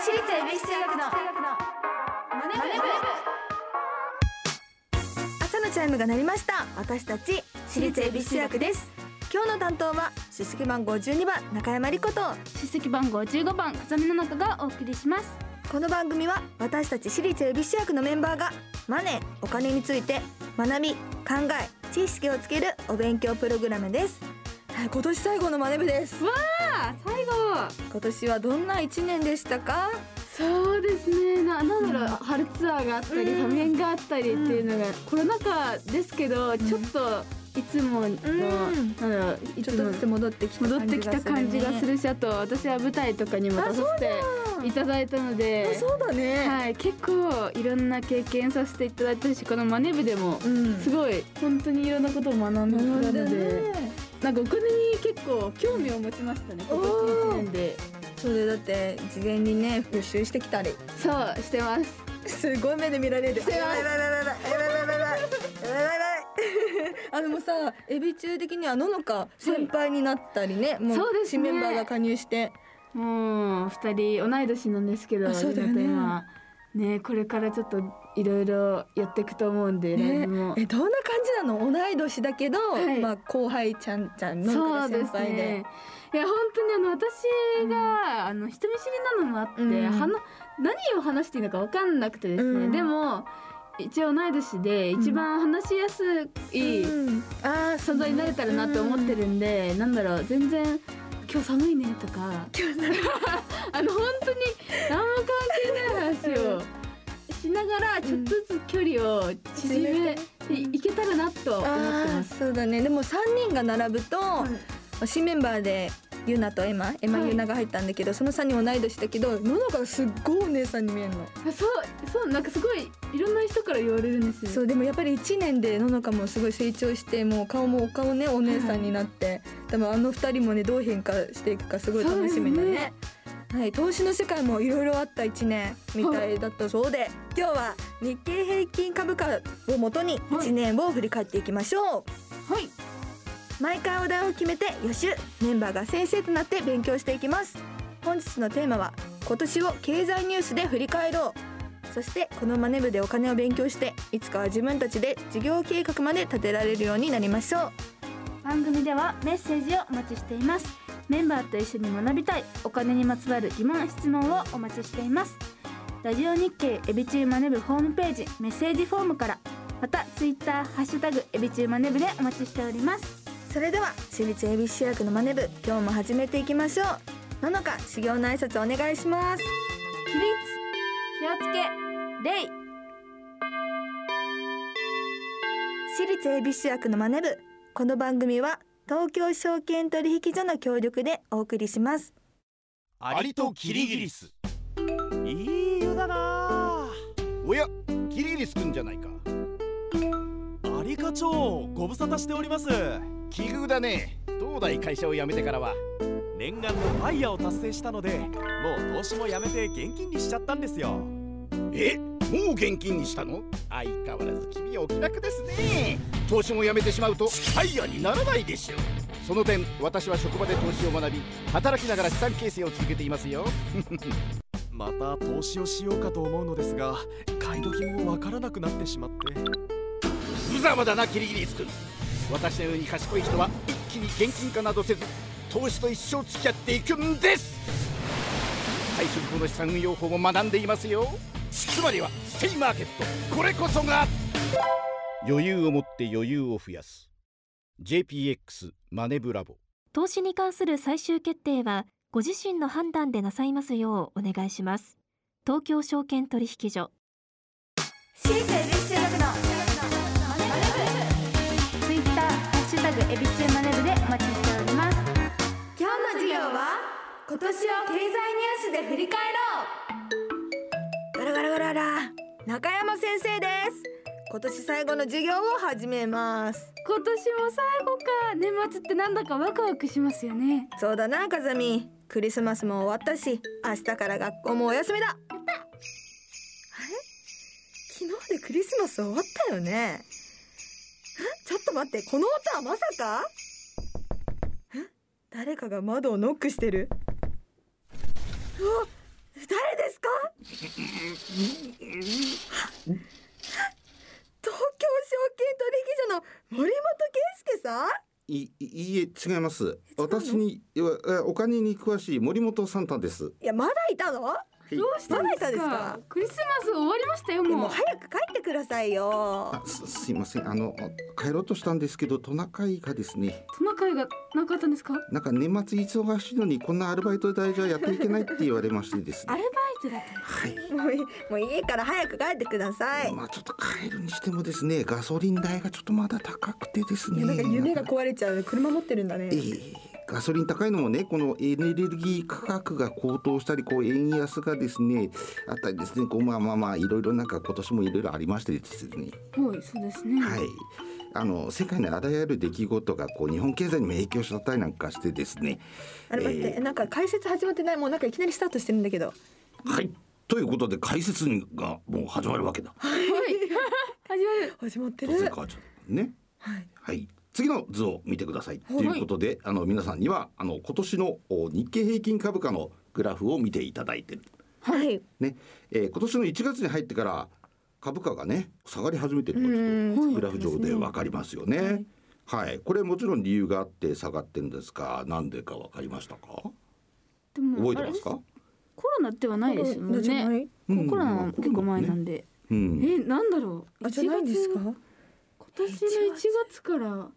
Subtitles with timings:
[0.00, 1.00] 私立恵比寿中学の
[2.30, 2.60] マネブ
[5.44, 6.66] 朝のチャイムが鳴りました。
[6.76, 8.92] 私たち私立恵比寿中学です。
[9.34, 12.20] 今日の担当は出席番号12番中山理子と。
[12.60, 15.36] 出席番号15番風見の中がお送りします。
[15.68, 18.52] この番組は私たち私立恵比寿中学のメンバーが
[18.86, 20.20] マネーお金について
[20.56, 20.98] 学び考
[21.60, 24.20] え知識をつけるお勉強プログラムです。
[24.22, 24.27] はい
[24.80, 26.22] 今年最後のマネ部です。
[26.22, 26.30] わ
[26.72, 27.32] あ最後。
[27.90, 29.90] 今年はどんな一年でしたか？
[30.32, 31.42] そうですね。
[31.42, 33.42] ななんだろう、春ツアーがあったり、うん。
[33.42, 37.24] ファミレンがあったりっていうのが、コロナ禍ですけど、ちょっと
[37.58, 38.16] いつもの、ん。
[38.16, 50.78] なんだちょっとずつ戻ってきた戻ってきた感じがするるしあと私は舞台とかにも出させていただいたのであそうだね、はい、結構いろんな経験させていただいたしこのマネ部でもうん。
[50.78, 53.72] すごい本当にいろんなことを学んだので、
[54.28, 57.76] なんかお金に結構興味を持ちましたね今年1年で
[58.16, 63.42] それだって事前にね復習してきたりそうしてますすごい目で見られる。
[67.10, 72.52] あでもさ、エビ中的にはののか先輩になったりね、もう新メンバーが加入して。
[72.92, 76.24] もう二人同い年なんですけど、ね、
[76.74, 77.82] ね、これからちょっと
[78.18, 80.54] いろいろやっていくと思うんで、ライねブも。
[80.58, 80.92] えどんな感
[81.24, 81.72] じなの？
[81.72, 82.98] 同い年だけど、はい。
[83.00, 85.32] まあ後輩ちゃんちゃんの先輩で。
[85.32, 85.64] ね
[86.12, 89.84] いや本当にあの私が、あの人見知りなのもあって、うん。
[89.84, 90.18] はな
[90.58, 92.72] 何を話していいのか分かんなくてですね、うん。
[92.72, 93.24] でも
[93.78, 96.02] 一応同い年で一番話しやす
[96.52, 97.22] いうん。
[97.44, 100.80] ああ存在になれたらなって思ってるんで、なんだろう全然
[101.30, 102.20] 今日寒いねとか。
[103.70, 104.38] あの本当に
[104.88, 105.26] 何も関
[105.62, 106.62] 係ない話を
[107.40, 112.34] しながらちょっとずつ距離を縮めていいけたらなと思ってあます。
[112.34, 114.18] ーそうだねでも3人が並ぶと、
[115.06, 115.90] 新メンバーで
[116.26, 121.22] ユナとエマエマはいユナが入ったんだけど、その3人同い年だけどののかがすっごいお姉さんに見えるの。
[121.22, 124.50] あそうそうなんかすごいいろんな人から言われるんですよ。
[124.50, 132.92] そうでもやっぱり1年でののかもすごい成長してもう顔もお顔ねお姉さんになって、多分あの2人もねどう変化していくかすごい楽しみだね。
[133.54, 139.26] はい、投資の世界もいろいろあった1年みたいだったそうで、今日は日経平均株価
[139.68, 142.52] をもとに1年を振り返っていきましょう。
[142.52, 142.68] はい。
[143.58, 145.08] 毎回お題を決めて予習
[145.42, 147.56] メンバーが先生となって勉強していきます。
[148.04, 148.92] 本日のテーマは
[149.26, 151.94] 今年を経済ニュースで振り返ろう。
[151.94, 157.72] そしてこのマネ部でお金を勉強していつかは自分たちで事業計画まで立てられるようになりましょう。
[158.44, 165.36] 番組ではメッセージをお待ちしていますメンバーと一緒に学びたいお金にまつわる疑問質問をお待ちしています。
[166.02, 169.38] ラジオ日経エビチューマネブホームページメッセージフォームから
[169.80, 173.24] またツイッターハッシュタグエビチューマネブでお待ちしております。
[173.52, 177.44] それでは私立恵比寿中学のマネ部今日も始めていきましょう。
[177.44, 179.42] ののか修行の挨拶お願いします。
[180.06, 180.24] 起立
[181.20, 181.58] 気をつけ
[182.28, 182.50] 礼
[185.96, 187.38] 私立恵比寿中学のマネ部
[187.74, 192.14] この番組は東京証券取引所の協力でお送りします。
[192.98, 194.32] アリとキリギリス。
[195.26, 196.88] いい湯だな。
[197.46, 197.66] おや
[198.08, 199.08] キリギリスくんじゃないか。
[200.80, 201.30] アリ課長
[201.74, 202.66] ご無沙汰しております。
[203.28, 204.16] 奇遇だね。
[204.40, 205.74] 東大会社を辞めてからは。
[206.38, 208.30] 念願のファイヤーを達成したのでもう
[208.96, 210.98] 投資もやめて現金にしちゃったんですよ。
[211.74, 213.42] えもう現金にしたの？
[213.68, 215.98] 相変わらず君はお気楽ですね
[216.28, 218.76] 投資も辞めてしまうとファイヤーにならないでしょ。
[218.76, 218.78] う
[219.26, 221.22] その点私は職場で投資を学び
[221.52, 223.46] 働きながら資産形成を続けていますよ。
[224.70, 226.96] また投資をしようかと思うのですが
[227.38, 229.16] 買い時もわからなくなってしまって。
[230.52, 231.66] 無様だなキリギリスくん
[232.30, 235.04] 私のように賢い人は一気に現金化などせず
[235.50, 237.56] 投資と一生付き合っていくんです。
[238.98, 241.08] 退職後の資産運用法も学んでいますよ。
[241.50, 242.86] つまりはステイマーケッ
[243.30, 243.34] ト。
[243.34, 244.06] これこそが
[245.26, 247.10] 余裕を持って余裕を増やす。
[247.82, 249.56] JPX マネブラボ。
[249.92, 254.96] 投資に関する最終決定はご自身の判断でなさいますようお願いします。
[255.44, 256.90] 東京証券取引所。
[258.14, 259.18] 私立恵比寿中学の
[260.28, 260.44] マネ
[261.80, 264.98] ブツイッターハッシュタグエビチューマネブでお待ちしております。
[265.78, 266.78] 今日の授業は
[267.28, 269.38] 今年を経済ニュースで振り返ろ
[271.14, 271.18] う。
[271.18, 272.12] ガラガラガラガラ。
[272.46, 273.87] 中山先生です
[274.30, 276.70] 今年最後の授業を始めます。
[276.86, 278.04] 今年も最後か。
[278.36, 280.68] 年末ってなんだかワクワクしますよね。
[280.78, 281.90] そうだな風見。
[282.08, 285.06] クリスマスも終わったし明日から学校もお休みだ。
[285.08, 285.18] あれ？
[287.90, 290.02] 昨日でクリスマス終わったよね。
[290.02, 290.04] え
[291.46, 293.24] ちょっと待ってこの音はまさか？
[294.74, 294.78] え？
[295.30, 296.90] 誰かが窓をノックしてる？
[298.60, 298.86] うわ
[299.34, 299.98] 誰です
[304.42, 307.20] 東京証券取引所の森本圭
[307.52, 307.88] 介さん？
[308.30, 309.78] いいいえ違います。
[309.96, 313.32] 私にいやえお金に詳しい森本サンタです。
[313.42, 314.22] いやまだいたの？
[314.22, 314.36] はい
[314.76, 315.68] どうしたんですか？
[315.68, 317.56] かクリスマス終わりましたよもう。
[317.58, 319.50] もう早く帰ってくださいよ。
[319.54, 320.48] あすすいません。
[320.48, 320.74] あの
[321.16, 323.46] 帰ろうとしたんですけどトナカイがですね。
[323.56, 324.94] トナカイがなかったんですか？
[325.10, 329.32] なんか年末忙しいのにこんなアルバイト代じゃやっていけないって言われましてですね。
[329.32, 330.72] アルバイトだったはい。
[330.72, 333.12] もういいもういいから早く帰ってください。
[333.12, 337.24] まあちょっと帰るにしてもですねガソリン代がちょっとまだ高くてですね。
[337.24, 338.42] なんか夢が壊れちゃう。
[338.44, 339.30] 車持ってるんだね。
[339.32, 345.10] ええガソリン高いのもねこのエネルギー価格が高騰したりこう円安がですね
[345.46, 348.96] あったりですねこうまあまあまあいろいろなんか今年もいろいろありましてですね。
[348.96, 350.20] はいそうですね。
[350.22, 350.40] はい。
[351.14, 355.58] あの世界のあらゆる出来事がこう日本経済にも影響しちゃったりなんかしてですね。
[356.08, 356.62] あれ待って、えー。
[356.62, 359.12] なんか解説始まってないもうなんかいきなりスタートしてるんだけど。
[359.64, 359.90] はい。
[360.26, 362.72] ということで解説がもう始まるわけだ。
[362.76, 363.02] はい。
[364.08, 364.54] 始まる。
[364.58, 365.12] 始まってる。
[365.86, 366.12] ね。
[366.38, 366.68] はい。
[366.74, 367.08] はい
[367.38, 368.60] 次の図を見てください。
[368.68, 368.78] はい。
[368.78, 374.16] ということで、あの皆さんにはあの今年のお日経平均株価のグラフを見ていただいて。
[374.16, 374.22] る。
[374.58, 375.00] はい。
[375.20, 375.36] ね、
[375.70, 377.28] えー今年の1月に入ってから
[377.80, 381.84] 株価がね下がり始めてるのがグラフ上でわかりますよね。
[382.26, 386.42] はい、これもちろん理由があって下がってるんですが、なんでかわかりましたか？
[387.34, 388.18] でも覚えてますか？
[388.74, 390.48] コロナではないですもんね。
[390.66, 392.82] コロナは結構前なんで、うん。
[392.84, 393.86] えなんだろう。
[393.86, 394.76] あじゃないんですか？1月
[395.38, 395.72] 今年
[396.08, 396.18] の1
[396.50, 397.08] 月から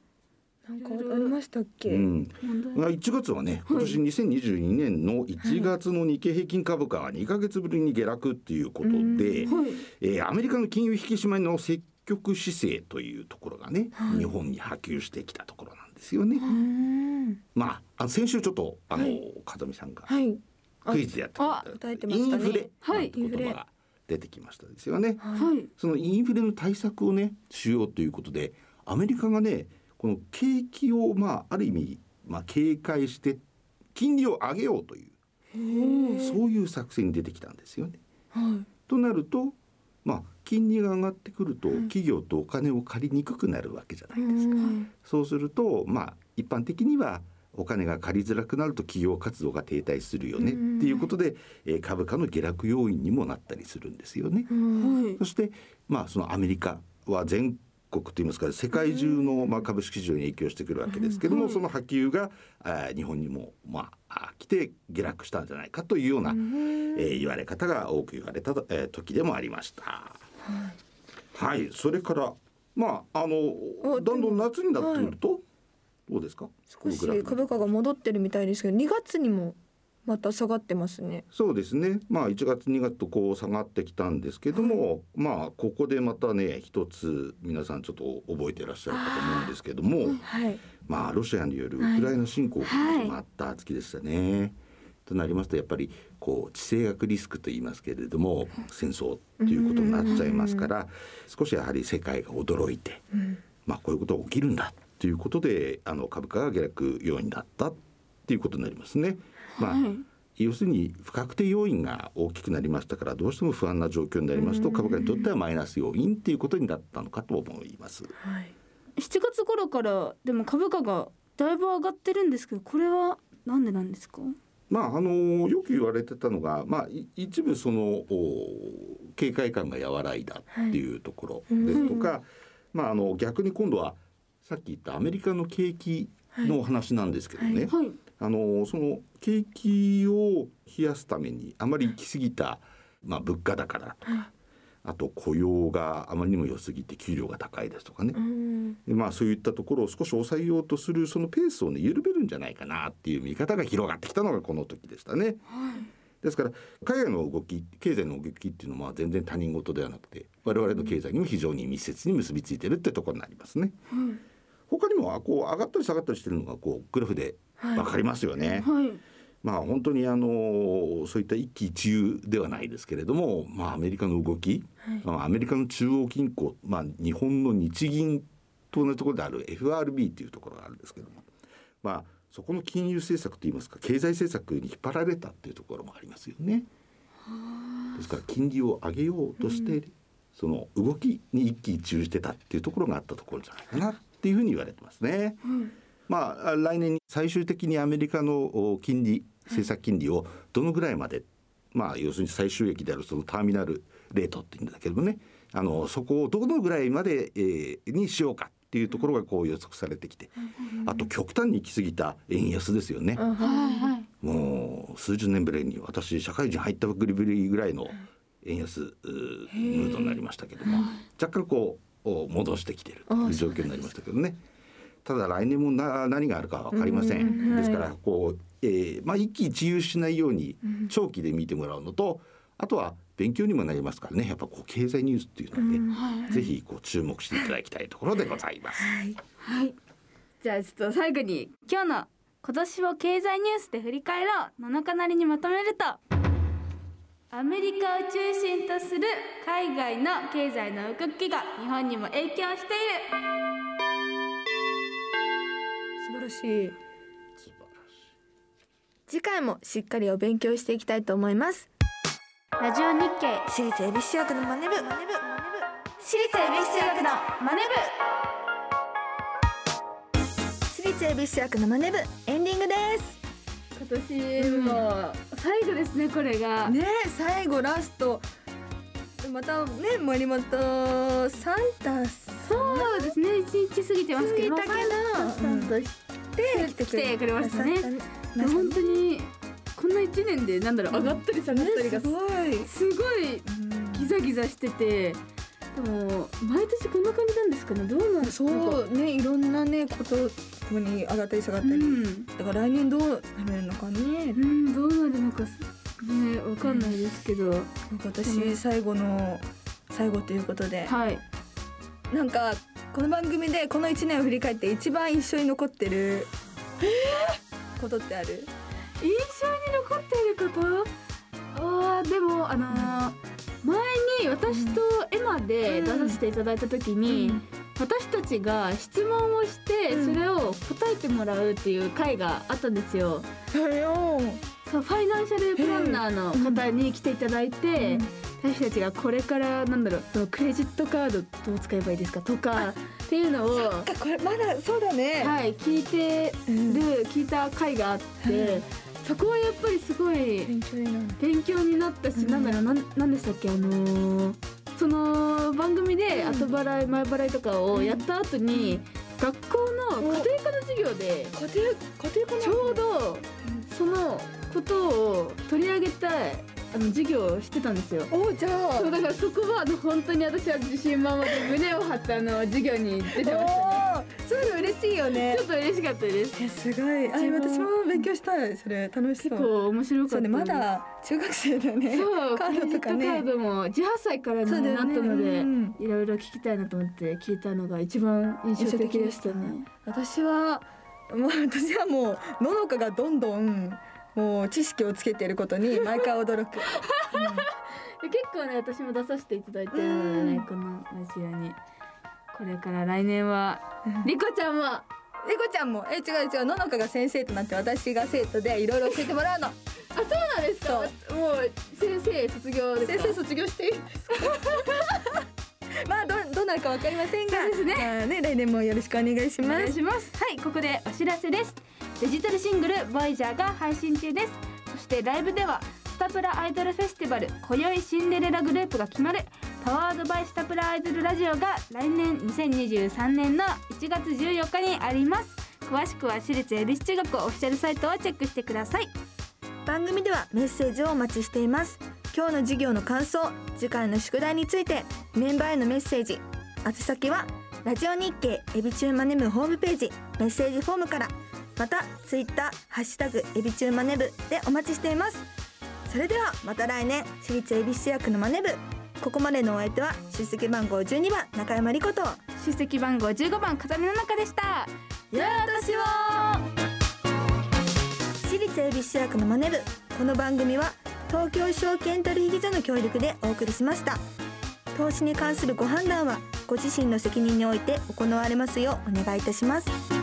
[0.70, 2.74] なんかありましたっけ、うん、問題。
[2.76, 9.74] まあ1月はね今年2022年の1月の日経平均株価が2ヶ月ぶりに下落っていうことで、はい。
[10.02, 14.20] えーアメリカの金融引き締まりの積極姿勢というところがね、はい。
[14.20, 16.38] 日本に波及してきたところなんですよね。
[16.38, 19.34] うんまああの先週ちょっとあの、はい。
[19.46, 20.38] 風見さんがはい。
[20.86, 22.44] クイズでやってくれあた答えてましたね。
[22.44, 23.12] インフレはい。
[23.16, 23.68] なんて言葉が
[24.08, 25.18] 出てきましたですよね。
[25.20, 25.68] はい。
[25.78, 28.54] そのインフレの対策をねしようということで
[28.86, 29.68] アメリカがね
[30.02, 33.38] この景気をまあある意味まあ警戒して
[33.94, 38.00] 金利を上げようというそういう作戦に出てきたんですよね。
[38.32, 38.66] はい。
[38.88, 39.54] となると
[40.04, 44.56] まあ金利が上がってくると企業とお金を借りにくくなるわけじゃないですか。
[45.04, 47.22] そうするとまあ一般的には
[47.54, 54.48] お金が借りづらくなると企業活動が停滞するよねっていうことで、えー株価の下落要因にもなったりするんですよね。
[54.50, 55.18] はい。
[55.20, 55.52] そして
[55.88, 57.56] まあそのアメリカは全
[57.92, 62.32] 国といいますか世界中のまあ株式市場に影響してくるわけですけども、その波及が
[62.96, 70.16] 日本にもまああ来て下落したんじゃないかというような、えー言われ方が多く言われた、えー時でもありました。
[71.36, 72.34] はい、それから
[72.76, 73.54] まああの
[73.98, 75.40] あだんだん夏になってくると、
[76.10, 76.48] どうですか？
[76.84, 79.54] 少し株価が戻ってるみたいですけど2月にも
[80.06, 81.26] また下がってますね。
[81.32, 82.00] そうですね。
[82.10, 94.54] まあ1月2月とこう下がってきたんですけども、まあここでまたね一つ皆さんちょっと覚えていらっしゃるかと思うんですけども、はいまあロシアによるウクライナ侵攻が始まった月でしたね。
[95.06, 100.88] となりますとやっぱりこう地政学リスクと言いますけれども戦争ということになっちゃいますから
[101.28, 103.02] 少しやはり世界が驚いて、
[103.66, 107.72] まあこういうことが起きるんだということであの株価が下落要因だった
[108.32, 109.18] っていうことになりますね。
[109.60, 109.76] まあ、
[110.38, 118.06] 要するに不確定要因が大きくなりましたからどうしても不安な状況になりますと株価にとってはマイナス要因っていうことになったのかと思います。
[118.06, 118.54] はい。
[118.96, 124.22] 7月頃からでも株価がだいぶ上がってるんですけどこれはなんでなんですか？
[124.70, 128.48] まああのよく言われてたのが、まあ、い一部そのお
[129.18, 132.22] 警戒感が和らいだっていうところですとか、
[132.72, 133.96] まあ、あの逆に今度は
[134.42, 137.92] さっき言ったアメリカの景気のお話なんですけどね、はい
[138.22, 140.48] あのその景気を
[140.78, 142.60] 冷やすためにあまり行き過ぎた、
[143.04, 144.32] まあ、物価高だとか、
[144.84, 148.14] あと雇用があまりにも良すぎて給料が高いですとかね、
[148.88, 155.36] でまあ、そういったところを少し抑えようとするそのペースをね緩めるんじゃないかなっていう見方が広がってきたのがこの時でしたね。
[156.22, 156.52] ですから
[156.86, 163.72] 海外の動き経済の動きっていうのは全然他人事ではなくて我々の経済にも非常に密接に結びついてるってところになりますね。
[164.72, 167.36] 他にもこう上がったり下がったりしてるのがこうグラフで
[167.78, 168.64] わかりますよね。
[168.66, 168.92] はい。
[169.44, 174.64] まあ本当にあのそういった一喜一憂ではないですけれども、まあアメリカの動き、
[175.04, 178.24] まあアメリカの中央銀行、まあ日本の日銀
[178.72, 181.24] と同じところである FRB っていうところがあるんですけども、
[181.84, 186.64] まあそこの金融政策といいますか経済政策に引っ張られたっていうところもありますよね。
[187.98, 189.90] ですから金利を上げようとして、
[190.34, 195.36] その動きに一喜一憂してたっていうところがあったところじゃないかなっていうふうに言われてますね。
[196.08, 201.24] まあ来年に最終的にアメリカのお金利政策金利をどのぐらいまで
[201.74, 205.18] まあ要するに最終益であるそのターミナルレートっていうんだけどもね。
[205.54, 210.30] あのそこをどのぐらいまで、えーにしようかっていうところがこう予測されてきて。
[210.86, 213.18] あと極端に行き過ぎた円安ですよね。
[214.22, 217.88] もう数十年ぶりに私社会人入ったばっくりぶりぐらいの
[218.46, 220.84] 円安ムードになりましたけども。
[221.20, 224.36] 若干こうお戻してきているという状況になりましたけどね。
[225.04, 227.56] ただ来年もな何があるか分かりません。
[227.56, 230.56] ですからこう、えーまあ、一喜一憂しないように
[230.90, 232.22] 長期で見てもらうのと
[232.58, 234.28] あとは勉強にもなりますからね。
[234.28, 238.82] やっぱこう経済ニュースっていうので、ぜひこう注目していただきたいところでございます。
[239.38, 239.76] はい。
[240.44, 242.08] じゃあちょっと最後に今日の
[242.44, 244.64] 今年を経済ニュースで振り返ろう。
[244.64, 246.21] 7日なりにまとめると
[247.34, 249.08] アメリカを中心とする
[249.46, 252.58] 海外の経済の動きが日本にも影響している。
[256.08, 256.74] 素晴らしい。
[259.08, 261.70] 次回もしっかりお勉強していきたいと思います。
[262.62, 263.28] ラジオ日経。
[263.48, 264.76] 私立恵比寿学のマネ部。
[264.76, 264.82] 私
[266.18, 267.10] 立恵比寿学の
[267.42, 267.62] マネ
[270.64, 271.98] 私立恵比寿学のマネ部。
[272.28, 273.21] エンディングです部
[273.82, 278.22] 今年も最後ですねこれが、ねえ最後ラスト。
[279.32, 280.40] またね森本
[281.30, 282.06] サンタさん。
[282.48, 285.82] そうですね一日過ぎてますけど過ぎたけどまあサ
[286.68, 287.82] して来てくれましたね。
[288.36, 289.20] 本当に
[289.76, 292.68] こんな一年でなんだろう上がったり下がったりがねすごい。
[292.68, 293.42] すごい
[293.98, 295.14] ギザギザしてて
[295.76, 297.86] でも毎年こんな感じなんですかね。
[297.86, 300.30] どうなんですそかうねいろんなねこと
[300.72, 304.00] ここに上がったり下がったり、うん、だから来年どうなるのかね。
[304.00, 305.50] うん、どうなるのかね
[306.50, 307.62] わかんないですけど、
[308.02, 309.38] 今年最後の
[309.90, 310.86] 最後ということで。
[310.86, 311.20] はい。
[312.14, 312.54] なんか
[312.94, 316.26] この番組でこの1年を振り返って一番印象に残ってる。
[317.82, 318.46] ことってある？
[319.02, 319.14] 印象に
[319.90, 321.68] 残っていること？
[322.00, 323.12] あーでもあのー
[323.64, 323.78] 前
[324.22, 327.32] に私とエマで出させていただいた時に、
[327.80, 330.14] 私たちが質問をしてうん。
[330.14, 333.22] それを答えてもらうっていう回があったんですよ。
[333.52, 333.60] そ
[334.80, 337.98] うファイナンシャルプランナーの方に来ていただいて、
[338.42, 342.74] 私たちがこれからなんだろうそのクレジットカードどう使えばいいですかとかっ
[343.10, 343.50] ていうのを
[344.00, 346.74] これまだそうだね、はい聞いてうん。
[346.74, 348.62] る聞いた回があって、
[349.06, 351.06] そこはやっぱりすごい勉強になる。
[351.22, 354.36] 勉強になったし、うんなんだろうなんなんでしたっけあのー
[354.82, 358.80] その番組で後払い前払いとかをやった後に、
[359.20, 359.60] 学校
[359.92, 363.18] の家庭科の授業で家庭家庭科ちょうど
[363.78, 364.20] その
[364.52, 366.12] ことを取り上げたあ
[366.80, 368.08] の授業をしてたんですよ。
[368.10, 368.74] おじゃあ。
[368.80, 373.36] そうだからそこはあの本当に私は自信満々で胸を張ってあの授業に出てました。
[373.36, 373.81] ね。
[374.82, 375.36] しいよね。
[375.38, 376.44] ちょっと嬉しかったです。
[376.44, 377.08] えすごい。
[377.08, 378.58] あ私も勉強したい。
[378.58, 379.32] それ楽しそう。
[379.32, 381.98] 結構面白かったねまだ中学生だね。
[381.98, 389.66] そう カードとかクレジットカねードも18歳からになったので、うんいろいろ聞きたいなと思って聞いたのが一番印象的でしたね。
[389.86, 390.62] 私は
[391.16, 393.72] もう私はもうののかがどんどん
[394.16, 400.46] もう知識をつけていることに毎回驚く、で 結構ね私も出させていただいてるのでね、うん。
[400.46, 401.54] このラジオに
[402.38, 403.60] これから来年は。
[403.86, 404.04] うん。
[404.06, 404.64] リコちゃんも。
[405.28, 405.86] リコちゃんも。
[405.92, 406.46] え違う違う。
[406.46, 409.48] ののかが先生となって私が生徒でいろいろ教えてもらうの。
[409.92, 410.06] あそう
[410.38, 410.74] なんですか。
[411.14, 413.72] もう先生卒業先生卒業していい？
[413.72, 414.16] ですか
[415.88, 417.46] まあどどうなるかわかりませんが。
[417.48, 417.76] ですね。
[417.76, 419.60] まあね来年もよろしくお願いしおます。
[419.62, 420.12] 願いします。
[420.18, 421.54] はいここでお知らせです。
[422.00, 424.32] デジタルシングル「ボイジャーが配信中です。
[424.72, 429.20] そしてライブではスタプラアイドルフェスティバル今宵シンデレラグループが決まる
[429.64, 435.30] パワードバイスタプラアイドルラジオが来年2023年の1月14日にあります。
[435.62, 438.88] 詳しくは私立恵比寿中学オフィシャルサイトをチェックしてください。
[439.66, 441.78] 番組ではメッセージをお待ちしています。
[442.16, 444.84] 今日の授業の感想次回の宿題について
[445.16, 446.20] メンバーへのメッセージ。
[446.66, 447.26] 宛先は
[447.64, 451.08] ラジオ日経エビチューマネ部ホームページメッセージフォームから。
[451.60, 455.24] またツイッターハッシュタグエビチューマネ部でお待ちしています。
[455.92, 458.50] それではまた来年私立恵比寿役のマネ部。
[459.02, 462.04] ここまでのお相手は出席番号12番中山理子と
[462.46, 464.68] 出席番号15番風見の中でした。
[465.12, 466.40] や私は
[468.24, 469.60] 私立恵比寿役のマネ部。
[469.98, 470.72] この番組は
[471.08, 473.98] 東京証券取引所の協力でお送りしました。
[474.78, 480.01] 投資に関するご判断はご自身の責任において行われますようお願いいたします